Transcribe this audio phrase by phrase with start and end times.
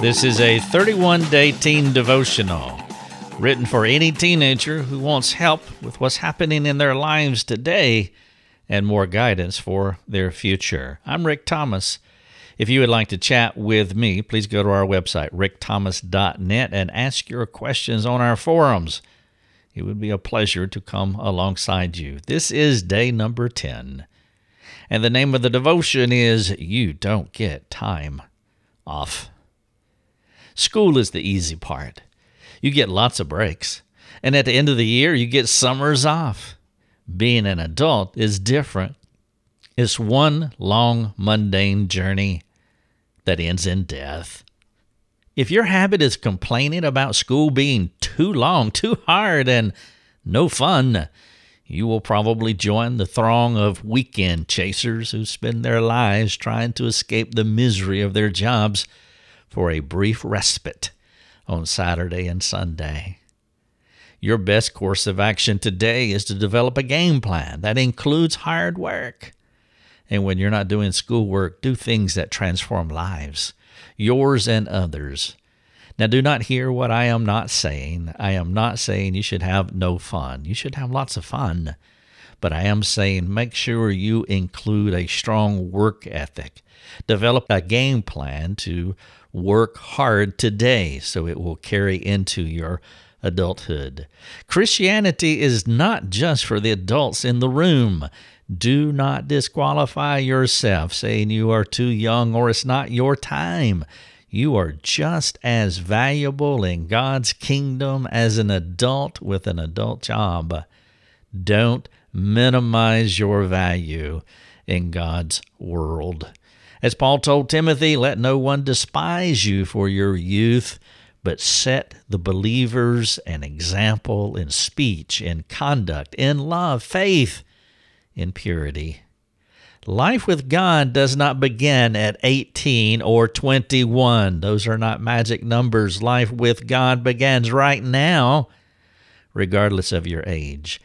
[0.00, 2.78] This is a 31 day teen devotional
[3.38, 8.12] written for any teenager who wants help with what's happening in their lives today
[8.68, 11.00] and more guidance for their future.
[11.06, 11.98] I'm Rick Thomas.
[12.58, 16.90] If you would like to chat with me, please go to our website, rickthomas.net, and
[16.90, 19.00] ask your questions on our forums.
[19.74, 22.18] It would be a pleasure to come alongside you.
[22.26, 24.06] This is day number 10.
[24.90, 28.20] And the name of the devotion is You Don't Get Time
[28.86, 29.30] Off.
[30.56, 32.00] School is the easy part.
[32.60, 33.82] You get lots of breaks.
[34.22, 36.56] And at the end of the year, you get summers off.
[37.14, 38.96] Being an adult is different.
[39.76, 42.42] It's one long, mundane journey
[43.26, 44.42] that ends in death.
[45.36, 49.74] If your habit is complaining about school being too long, too hard, and
[50.24, 51.10] no fun,
[51.66, 56.86] you will probably join the throng of weekend chasers who spend their lives trying to
[56.86, 58.86] escape the misery of their jobs
[59.48, 60.90] for a brief respite
[61.46, 63.18] on Saturday and Sunday.
[64.20, 68.78] Your best course of action today is to develop a game plan that includes hard
[68.78, 69.32] work.
[70.08, 73.52] And when you're not doing schoolwork, do things that transform lives,
[73.96, 75.36] yours and others.
[75.98, 78.12] Now, do not hear what I am not saying.
[78.18, 80.44] I am not saying you should have no fun.
[80.44, 81.76] You should have lots of fun.
[82.40, 86.62] But I am saying make sure you include a strong work ethic.
[87.06, 88.94] Develop a game plan to
[89.32, 92.80] work hard today so it will carry into your
[93.22, 94.06] adulthood.
[94.46, 98.08] Christianity is not just for the adults in the room.
[98.54, 103.84] Do not disqualify yourself saying you are too young or it's not your time.
[104.30, 110.64] You are just as valuable in God's kingdom as an adult with an adult job.
[111.44, 114.22] Don't minimize your value
[114.66, 116.32] in God's world.
[116.82, 120.78] As Paul told Timothy, let no one despise you for your youth,
[121.22, 127.42] but set the believers an example in speech, in conduct, in love, faith,
[128.14, 129.00] in purity.
[129.86, 134.40] Life with God does not begin at 18 or 21.
[134.40, 136.02] Those are not magic numbers.
[136.02, 138.48] Life with God begins right now,
[139.32, 140.80] regardless of your age.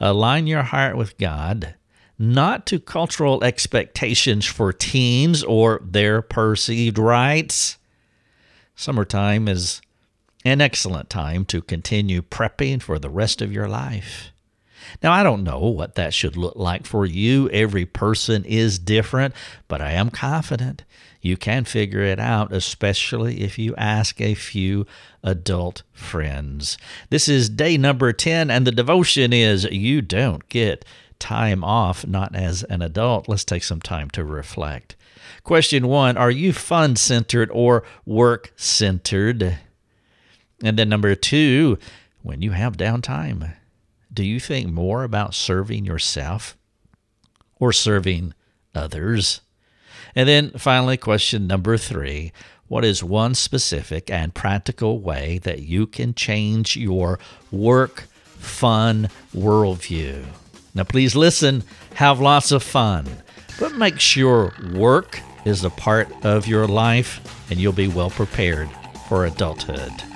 [0.00, 1.74] Align your heart with God
[2.18, 7.78] not to cultural expectations for teens or their perceived rights.
[8.74, 9.80] Summertime is
[10.44, 14.32] an excellent time to continue prepping for the rest of your life.
[15.02, 17.48] Now, I don't know what that should look like for you.
[17.50, 19.34] Every person is different,
[19.68, 20.84] but I am confident
[21.26, 24.86] you can figure it out, especially if you ask a few
[25.24, 26.78] adult friends.
[27.10, 30.84] This is day number 10, and the devotion is You Don't Get
[31.18, 34.94] time off, not as an adult, let's take some time to reflect.
[35.42, 39.58] Question one Are you fun centered or work centered?
[40.62, 41.78] And then number two,
[42.22, 43.54] when you have downtime,
[44.16, 46.56] do you think more about serving yourself
[47.60, 48.32] or serving
[48.74, 49.42] others?
[50.16, 52.32] And then finally, question number three
[52.66, 57.20] What is one specific and practical way that you can change your
[57.52, 58.04] work
[58.38, 60.24] fun worldview?
[60.74, 61.62] Now, please listen,
[61.94, 63.06] have lots of fun,
[63.60, 68.70] but make sure work is a part of your life and you'll be well prepared
[69.08, 70.15] for adulthood.